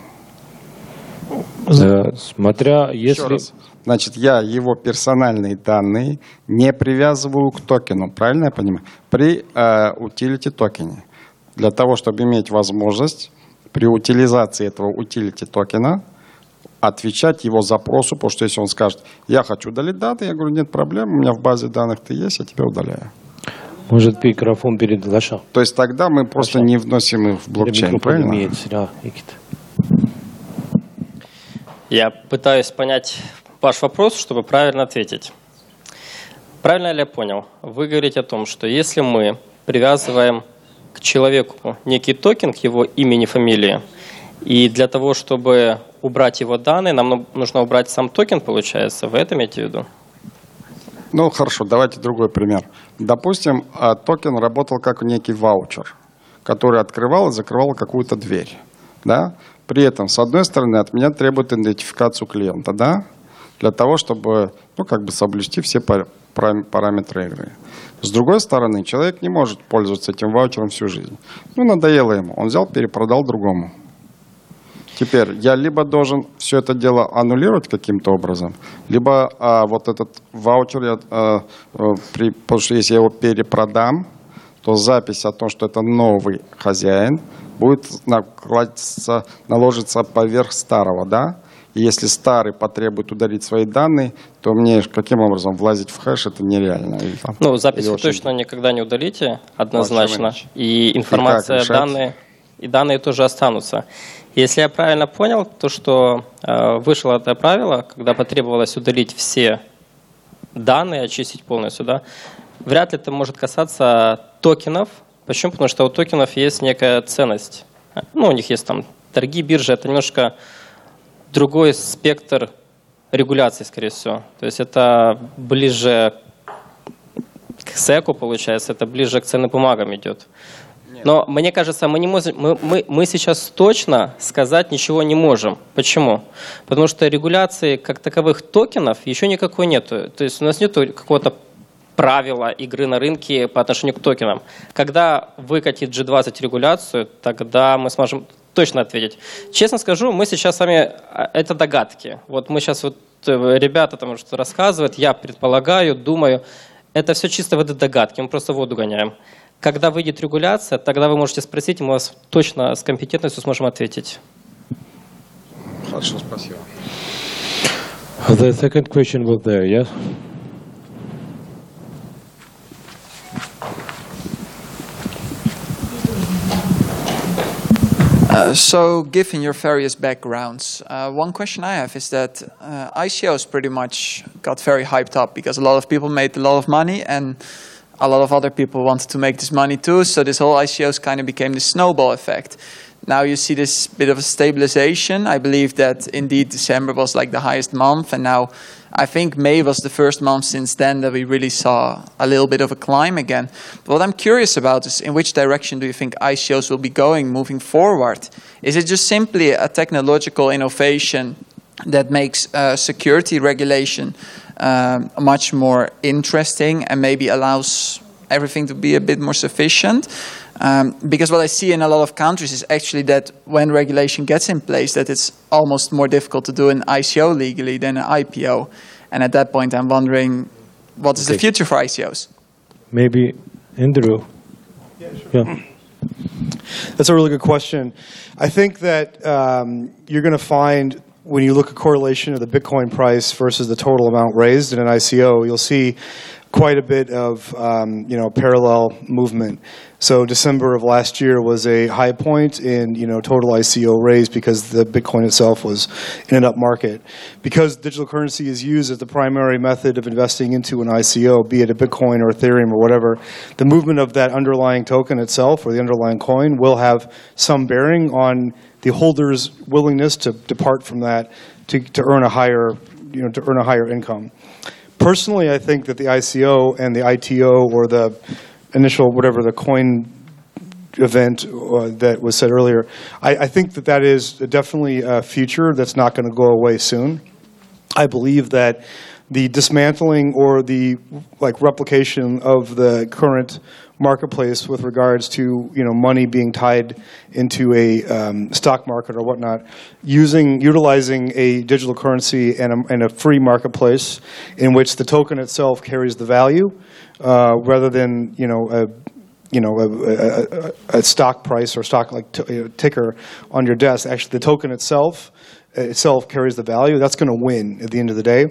[1.66, 3.28] Э, смотря Еще если...
[3.28, 3.52] раз.
[3.84, 8.84] Значит, я его персональные данные не привязываю к токену, правильно я понимаю?
[9.10, 11.04] При э, утилити токене.
[11.56, 13.30] Для того, чтобы иметь возможность
[13.72, 16.02] при утилизации этого утилити токена
[16.80, 20.70] отвечать его запросу, потому что если он скажет, я хочу удалить данные, я говорю, нет
[20.70, 23.10] проблем, у меня в базе данных ты есть, я тебя удаляю.
[23.90, 25.40] Может, микрофон перед Лаша?
[25.52, 28.30] То есть тогда мы просто не вносим их в блокчейн, правильно?
[28.30, 28.88] имеется, да.
[31.90, 33.18] Я пытаюсь понять
[33.60, 35.32] ваш вопрос, чтобы правильно ответить.
[36.62, 37.46] Правильно ли я понял?
[37.62, 40.44] Вы говорите о том, что если мы привязываем
[41.00, 43.80] человеку некий токен к его имени, фамилии,
[44.42, 49.06] и для того, чтобы убрать его данные, нам ну- нужно убрать сам токен, получается?
[49.06, 49.86] Вы это имеете в виду?
[51.12, 52.68] Ну, хорошо, давайте другой пример.
[52.98, 55.94] Допустим, а, токен работал как некий ваучер,
[56.42, 58.56] который открывал и закрывал какую-то дверь.
[59.04, 59.34] Да?
[59.66, 63.04] При этом, с одной стороны, от меня требует идентификацию клиента, да?
[63.60, 67.52] Для того, чтобы ну, как бы соблюсти все пар- парам- параметры игры.
[68.02, 71.18] С другой стороны, человек не может пользоваться этим ваучером всю жизнь.
[71.56, 72.34] Ну, надоело ему.
[72.36, 73.70] Он взял, перепродал другому.
[74.98, 78.54] Теперь я либо должен все это дело аннулировать каким-то образом,
[78.88, 81.42] либо а, вот этот ваучер, я, а,
[81.74, 84.06] а, при, потому что если я его перепродам,
[84.62, 87.18] то запись о том, что это новый хозяин,
[87.58, 87.86] будет
[89.48, 91.40] наложиться поверх старого, да?
[91.74, 96.42] И если старый потребует удалить свои данные, то мне каким образом влазить в хэш это
[96.44, 96.96] нереально.
[96.96, 100.32] Или там- Ну, запись вы очень- точно никогда не удалите, однозначно.
[100.54, 101.68] И информация, решать?
[101.76, 102.14] данные,
[102.58, 103.84] и данные тоже останутся.
[104.34, 109.60] Если я правильно понял, то что э, вышло это правило, когда потребовалось удалить все
[110.54, 112.02] данные, очистить полностью, да,
[112.60, 114.88] вряд ли это может касаться токенов.
[115.26, 115.52] Почему?
[115.52, 117.64] Потому что у токенов есть некая ценность.
[118.14, 120.34] Ну, у них есть там торги, биржи, это немножко
[121.32, 122.50] другой спектр
[123.12, 124.22] регуляции, скорее всего.
[124.38, 126.14] То есть это ближе
[127.64, 130.26] к СЭКу, получается, это ближе к ценным бумагам идет.
[131.04, 135.58] Но мне кажется, мы, не можем, мы, мы, мы сейчас точно сказать ничего не можем.
[135.74, 136.24] Почему?
[136.66, 140.10] Потому что регуляции как таковых токенов еще никакой нету.
[140.10, 141.34] То есть у нас нет какого-то
[141.96, 144.42] правила игры на рынке по отношению к токенам.
[144.72, 149.18] Когда выкатит G20 регуляцию, тогда мы сможем точно ответить.
[149.52, 152.20] Честно скажу, мы сейчас с вами, а, это догадки.
[152.28, 156.42] Вот мы сейчас вот э, ребята там что-то рассказывают, я предполагаю, думаю,
[156.92, 159.14] это все чисто воды догадки, мы просто воду гоняем.
[159.60, 164.18] Когда выйдет регуляция, тогда вы можете спросить, и мы вас точно с компетентностью сможем ответить.
[165.90, 166.56] Хорошо, спасибо.
[168.28, 169.88] The second question was there, yes?
[178.40, 183.44] Uh, so, given your various backgrounds, uh, one question I have is that uh, ICOs
[183.50, 186.66] pretty much got very hyped up because a lot of people made a lot of
[186.66, 187.36] money and
[188.00, 190.04] a lot of other people wanted to make this money too.
[190.04, 192.56] So, this whole ICOs kind of became the snowball effect.
[193.06, 195.26] Now you see this bit of a stabilization.
[195.26, 198.50] I believe that indeed December was like the highest month, and now
[198.92, 202.46] I think May was the first month since then that we really saw a little
[202.46, 203.48] bit of a climb again.
[203.84, 206.90] But what I'm curious about is in which direction do you think ICOs will be
[206.90, 208.28] going moving forward?
[208.62, 211.36] Is it just simply a technological innovation
[211.86, 214.14] that makes uh, security regulation
[214.58, 220.08] um, much more interesting and maybe allows everything to be a bit more sufficient?
[220.60, 224.26] Um, because what I see in a lot of countries is actually that when regulation
[224.26, 228.04] gets in place, that it's almost more difficult to do an ICO legally than an
[228.04, 228.70] IPO.
[229.10, 230.50] And at that point, I'm wondering,
[230.96, 232.28] what is the future for ICOs?
[232.92, 233.32] Maybe
[233.78, 234.24] Andrew.
[235.32, 235.62] Yeah.
[236.96, 237.94] That's a really good question.
[238.36, 242.46] I think that um, you're going to find when you look at correlation of the
[242.46, 245.96] Bitcoin price versus the total amount raised in an ICO, you'll see
[246.52, 249.60] quite a bit of um, you know parallel movement.
[250.00, 254.28] So December of last year was a high point in you know total ICO raise
[254.28, 255.88] because the Bitcoin itself was
[256.28, 257.02] in an up market.
[257.42, 261.62] Because digital currency is used as the primary method of investing into an ICO, be
[261.62, 263.18] it a Bitcoin or Ethereum or whatever,
[263.58, 268.10] the movement of that underlying token itself or the underlying coin will have some bearing
[268.10, 271.30] on the holder's willingness to depart from that
[271.68, 272.70] to, to earn a higher
[273.12, 274.30] you know to earn a higher income.
[275.00, 278.14] Personally, I think that the ICO and the ITO or the
[278.74, 280.04] initial whatever the coin
[280.98, 282.86] event uh, that was said earlier,
[283.22, 286.76] I, I think that that is definitely a future that's not going to go away
[286.76, 287.22] soon.
[287.96, 288.84] I believe that
[289.30, 290.98] the dismantling or the
[291.40, 293.58] like replication of the current
[294.00, 297.00] marketplace with regards to you know money being tied
[297.32, 299.60] into a um, stock market or whatnot,
[300.02, 304.20] using utilizing a digital currency and a, and a free marketplace
[304.56, 306.70] in which the token itself carries the value,
[307.20, 308.86] uh, rather than you know a
[309.52, 313.16] you know, a, a, a, stock price or stock like t- know, ticker
[313.50, 314.06] on your desk.
[314.06, 315.32] Actually, the token itself
[315.74, 316.98] itself carries the value.
[316.98, 318.46] That's going to win at the end of the day.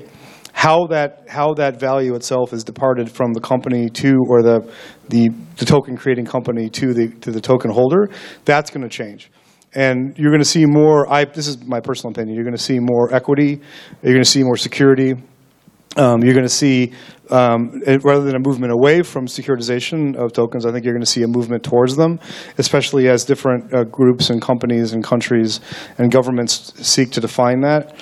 [0.65, 4.57] How that how that value itself is departed from the company to or the
[5.07, 8.09] the, the token creating company to the to the token holder,
[8.43, 9.31] that's going to change.
[9.73, 10.99] And you're going to see more.
[11.17, 12.35] I, this is my personal opinion.
[12.35, 13.61] You're going to see more equity.
[14.03, 15.13] You're going to see more security.
[15.99, 16.93] Um, you're going to see,
[17.29, 21.03] um, it- rather than a movement away from securitization of tokens, I think you're going
[21.03, 22.19] to see a movement towards them,
[22.57, 25.59] especially as different uh, groups and companies and countries
[25.97, 27.95] and governments seek to define that.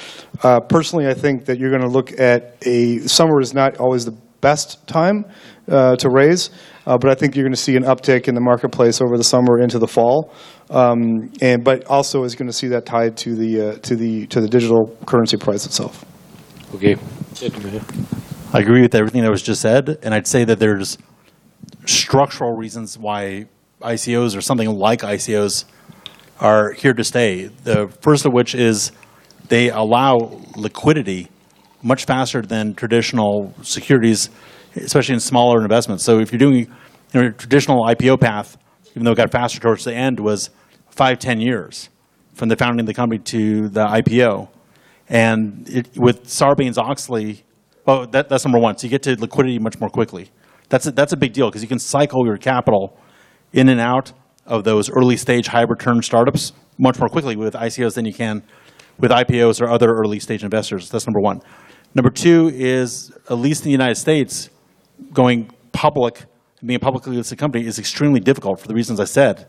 [0.44, 4.06] Uh, personally, I think that you're going to look at a summer is not always
[4.06, 5.26] the best time
[5.68, 6.52] uh, to raise,
[6.86, 9.24] uh, but I think you're going to see an uptick in the marketplace over the
[9.24, 10.32] summer into the fall,
[10.70, 14.28] um, and but also is going to see that tied to the uh, to the
[14.28, 16.06] to the digital currency price itself.
[16.76, 16.98] Okay.
[18.54, 20.98] I agree with everything that was just said, and I'd say that there's
[21.86, 23.48] structural reasons why
[23.82, 25.66] ICOs or something like ICOs
[26.40, 27.46] are here to stay.
[27.46, 28.92] The first of which is
[29.48, 31.30] they allow liquidity
[31.82, 34.30] much faster than traditional securities,
[34.76, 36.04] especially in smaller investments.
[36.04, 36.68] So if you're doing you
[37.14, 38.58] know, your traditional IPO path,
[38.92, 40.50] even though it got faster towards the end, was
[40.90, 41.90] five, ten years
[42.34, 44.50] from the founding of the company to the IPO.
[45.10, 47.44] And it, with Sarbanes-Oxley,
[47.86, 48.78] well, that, that's number one.
[48.78, 50.30] So you get to liquidity much more quickly.
[50.70, 53.00] That's a, that's a big deal because you can cycle your capital
[53.54, 54.12] in and out
[54.46, 58.44] of those early stage high return startups much more quickly with ICOs than you can
[59.00, 60.90] with IPOs or other early stage investors.
[60.90, 61.42] That's number one.
[61.94, 64.50] Number two is, at least in the United States,
[65.14, 66.26] going public,
[66.66, 69.48] being a publicly listed company is extremely difficult for the reasons I said.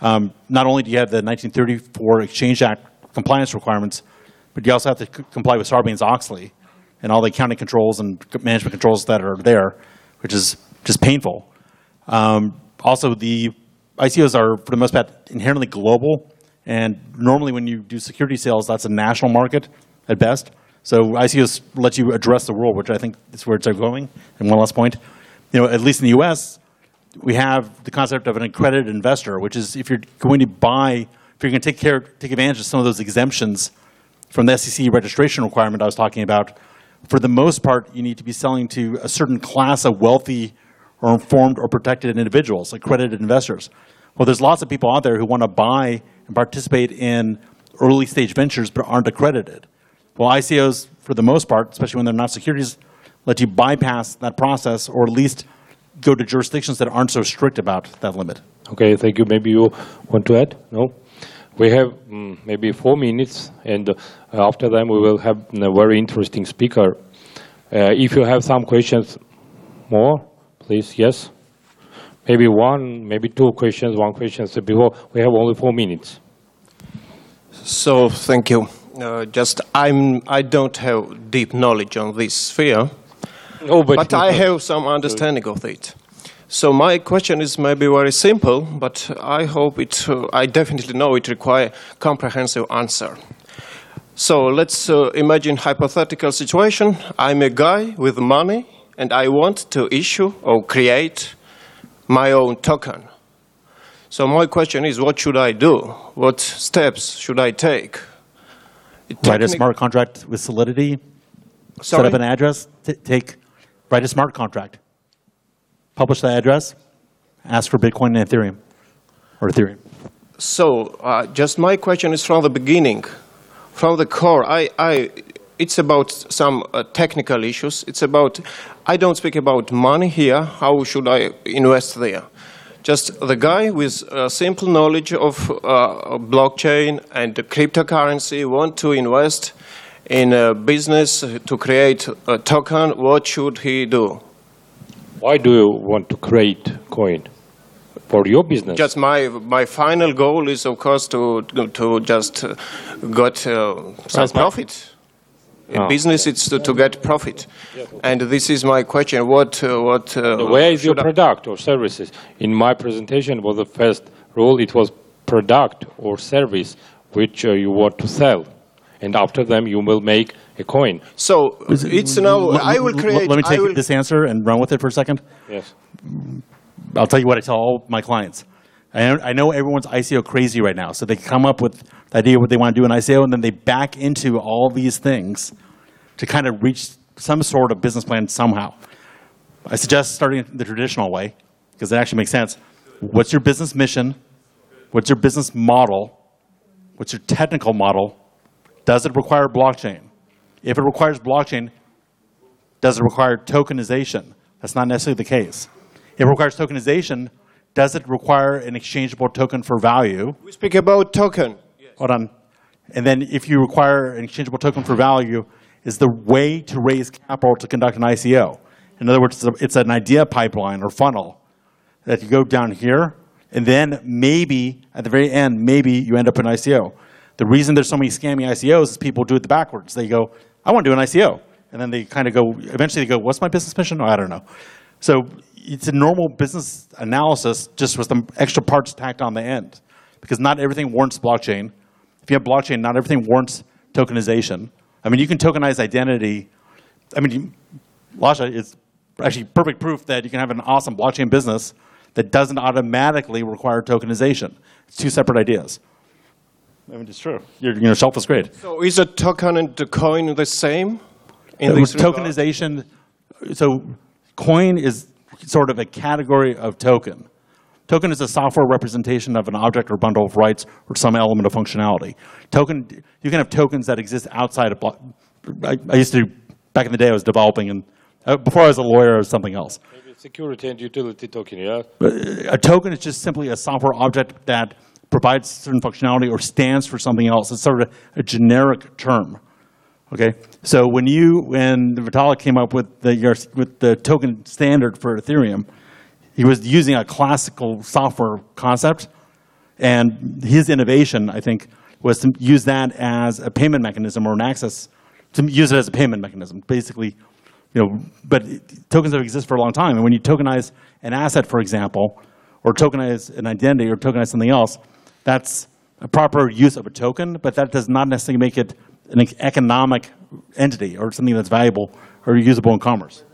[0.00, 4.02] Um, not only do you have the 1934 Exchange Act compliance requirements,
[4.56, 6.50] but you also have to c- comply with Sarbanes-Oxley
[7.02, 9.76] and all the accounting controls and c- management controls that are there,
[10.20, 11.46] which is just painful.
[12.08, 13.50] Um, also, the
[13.98, 16.32] ICOs are, for the most part, inherently global,
[16.64, 19.68] and normally when you do security sales, that's a national market
[20.08, 20.52] at best.
[20.84, 24.08] So ICOs let you address the world, which I think is where it's going.
[24.38, 24.96] And one last point,
[25.52, 26.58] you know, at least in the U.S.,
[27.20, 31.06] we have the concept of an accredited investor, which is if you're going to buy,
[31.34, 33.70] if you're going to take care, take advantage of some of those exemptions
[34.30, 36.58] from the SEC registration requirement I was talking about,
[37.08, 40.54] for the most part, you need to be selling to a certain class of wealthy
[41.00, 43.70] or informed or protected individuals, accredited investors.
[44.16, 47.38] Well, there's lots of people out there who want to buy and participate in
[47.80, 49.66] early stage ventures but aren't accredited.
[50.16, 52.78] Well, ICOs, for the most part, especially when they're not securities,
[53.26, 55.44] let you bypass that process or at least
[56.00, 58.40] go to jurisdictions that aren't so strict about that limit.
[58.70, 59.24] Okay, thank you.
[59.28, 59.70] Maybe you
[60.08, 60.56] want to add?
[60.70, 60.92] No?
[61.58, 63.94] We have mm, maybe four minutes, and uh,
[64.32, 66.96] after that we will have a very interesting speaker.
[67.72, 69.18] Uh, if you have some questions
[69.90, 70.18] more,
[70.58, 71.30] please, yes?
[72.28, 74.46] Maybe one, maybe two questions, one question.
[74.46, 76.20] So before, we have only four minutes.
[77.50, 78.68] So thank you.
[79.00, 82.90] Uh, just I'm I don't have deep knowledge on this sphere,
[83.64, 85.94] No, but, but I have some understanding of it.
[86.48, 90.08] So my question is maybe very simple, but I hope it.
[90.08, 93.18] Uh, I definitely know it require comprehensive answer.
[94.14, 96.96] So let's uh, imagine hypothetical situation.
[97.18, 98.64] I'm a guy with money,
[98.96, 101.34] and I want to issue or create
[102.06, 103.08] my own token.
[104.08, 105.78] So my question is, what should I do?
[106.14, 107.98] What steps should I take?
[109.08, 110.98] It Write a smart contract with Solidity,
[111.82, 113.34] set up an address, t- take,
[113.90, 114.78] write a smart contract,
[115.96, 116.76] publish the address,
[117.44, 118.56] ask for Bitcoin and Ethereum,
[119.40, 119.78] or Ethereum.
[120.38, 123.04] So, uh, just my question is from the beginning,
[123.72, 124.44] from the core.
[124.48, 125.10] I, I
[125.58, 127.84] it's about some uh, technical issues.
[127.88, 128.40] It's about,
[128.84, 130.42] I don't speak about money here.
[130.42, 132.24] How should I invest there?
[132.82, 139.52] Just the guy with uh, simple knowledge of uh, blockchain and cryptocurrency want to invest
[140.08, 142.90] in a business to create a token.
[142.90, 144.20] What should he do?
[145.20, 147.22] Why do you want to create coin?
[148.08, 148.78] For your business?
[148.78, 151.42] Just my my final goal is, of course, to
[151.72, 152.54] to just uh,
[153.14, 153.74] get uh,
[154.08, 154.92] some profit.
[155.68, 155.88] In Ah.
[155.88, 157.48] business, it's to, to get profit,
[158.04, 160.16] and this is my question: What uh, what?
[160.16, 162.12] Uh, Where is your should I- product or services?
[162.38, 164.04] In my presentation was the first
[164.36, 164.92] rule, it was
[165.26, 166.76] product or service
[167.14, 168.44] which uh, you want to sell.
[169.00, 171.00] And after them, you will make a coin.
[171.16, 172.36] So it's now.
[172.38, 173.28] Let- I will let- create.
[173.28, 175.20] Let me I take will- this answer and run with it for a second.
[175.48, 175.74] Yes.
[176.96, 178.44] I'll tell you what I tell all my clients.
[178.94, 182.18] I know, I know everyone's ICO crazy right now, so they come up with the
[182.18, 184.70] idea of what they want to do in ICO, and then they back into all
[184.70, 185.52] these things
[186.16, 188.72] to kind of reach some sort of business plan somehow.
[189.66, 191.34] I suggest starting the traditional way
[191.72, 192.56] because it actually makes sense.
[193.00, 194.14] What's your business mission?
[194.92, 196.18] What's your business model?
[196.96, 198.16] What's your technical model?
[198.86, 200.00] Does it require blockchain?
[200.62, 201.70] If it requires blockchain,
[202.80, 204.32] does it require tokenization?
[204.60, 205.68] That's not necessarily the case.
[206.14, 207.28] If it requires tokenization,
[207.74, 210.34] does it require an exchangeable token for value?
[210.42, 211.56] We speak about token.
[211.98, 212.30] Hold on.
[212.94, 215.44] And then if you require an exchangeable token for value,
[215.84, 218.58] is the way to raise capital to conduct an ICO.
[219.00, 221.40] In other words, it's an idea pipeline or funnel
[222.04, 223.16] that you go down here,
[223.50, 226.92] and then maybe at the very end, maybe you end up in ICO.
[227.36, 229.94] The reason there's so many scammy ICOs is people do it backwards.
[229.94, 230.30] They go,
[230.64, 231.40] I want to do an ICO.
[231.72, 234.00] And then they kind of go, eventually they go, what's my business mission?
[234.00, 234.42] Oh, I don't know.
[235.00, 235.26] So
[235.56, 239.80] it's a normal business analysis just with some extra parts tacked on the end.
[240.20, 241.72] Because not everything warrants blockchain.
[242.22, 244.70] If you have blockchain, not everything warrants tokenization.
[245.04, 246.48] I mean, you can tokenize identity.
[247.16, 247.54] I mean,
[248.18, 248.76] Lasha is
[249.22, 251.74] actually perfect proof that you can have an awesome blockchain business
[252.14, 254.54] that doesn't automatically require tokenization.
[254.88, 255.80] It's two separate ideas.
[256.92, 257.40] I mean, it's true.
[257.60, 258.54] Your you know, shelf is great.
[258.54, 261.00] So is a token and the coin the same?
[261.58, 262.16] In Uh, this regard?
[262.16, 262.84] tokenization,
[263.54, 263.82] so
[264.36, 265.08] coin is
[265.46, 267.28] sort of a category of token.
[267.88, 271.46] Token is a software representation of an object or bundle of rights or some element
[271.46, 272.14] of functionality.
[272.50, 272.86] Token,
[273.22, 275.00] you can have tokens that exist outside of block.
[275.64, 276.26] I, I used to,
[276.72, 277.84] back in the day, I was developing, and
[278.26, 279.78] uh, before I was a lawyer, I was something else.
[280.16, 281.82] Security and utility token, yeah?
[281.98, 282.12] But
[282.48, 284.74] a token is just simply a software object that
[285.16, 287.50] provides certain functionality or stands for something else.
[287.50, 289.38] It's sort of a generic term.
[290.12, 293.14] Okay, so when you when Vitalik came up with the
[293.54, 295.64] with the token standard for Ethereum,
[296.34, 299.08] he was using a classical software concept,
[299.78, 301.68] and his innovation, I think,
[302.02, 304.90] was to use that as a payment mechanism or an access
[305.32, 307.16] to use it as a payment mechanism, basically.
[307.72, 308.42] You know, but
[308.90, 312.20] tokens have existed for a long time, and when you tokenize an asset, for example,
[312.64, 314.76] or tokenize an identity or tokenize something else,
[315.26, 315.66] that's
[316.00, 318.74] a proper use of a token, but that does not necessarily make it
[319.10, 320.10] an economic
[320.56, 321.90] entity or something that's valuable
[322.26, 323.24] or usable in commerce.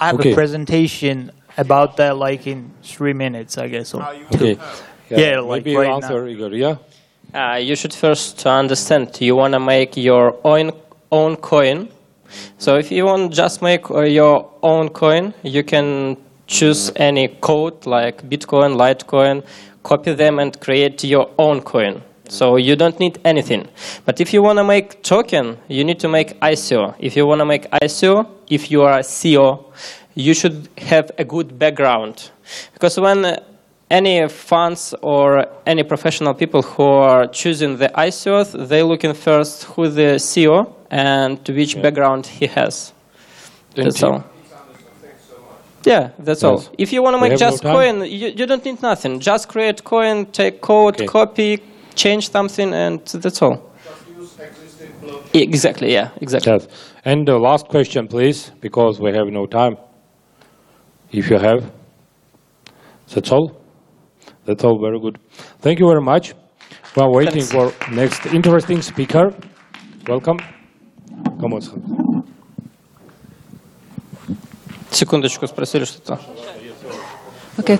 [0.00, 0.32] I have Okay.
[0.32, 3.94] a presentation about that like in three minutes, I guess.
[3.94, 4.00] Or
[4.32, 4.46] two.
[4.46, 4.58] Okay.
[5.10, 6.76] Yeah, like Maybe you right answer, Igor, yeah?
[7.34, 10.70] Uh, you should first understand you want to make your own
[11.10, 11.88] own coin.
[12.58, 17.86] So if you want just make uh, your own coin, you can choose any code
[17.86, 19.42] like Bitcoin, Litecoin,
[19.82, 22.02] copy them and create your own coin.
[22.28, 23.68] So you don't need anything.
[24.04, 26.94] But if you want to make token, you need to make ICO.
[26.98, 29.64] If you want to make ICO, if you are a CEO,
[30.14, 32.30] you should have a good background.
[32.74, 33.40] Because when uh,
[33.90, 39.88] any funds or any professional people who are choosing the ICOs, they're looking first who
[39.88, 42.92] the CEO and to which background he has.
[43.74, 44.24] That's all.
[45.88, 46.62] Yeah, that's all.
[46.78, 49.20] If you want to make have no just coin, you, you don't need nothing.
[49.20, 51.06] Just create coin, take code, Okay.
[51.06, 51.62] copy,
[51.94, 53.58] change something, and that's all.
[55.34, 56.52] Exactly, yeah, exactly.
[56.52, 56.68] Yes.
[57.04, 59.76] And the last question, please, because we have no time.
[61.10, 61.70] If you have.
[63.14, 63.52] That's all?
[64.44, 65.18] That's all very good.
[65.60, 66.34] Thank you very much.
[66.96, 67.52] We are waiting Thanks.
[67.52, 69.32] for next interesting speaker.
[70.06, 70.38] Welcome.
[71.40, 72.07] Come on.
[74.98, 76.18] Секундочку, спросили что-то.
[77.56, 77.76] Okay,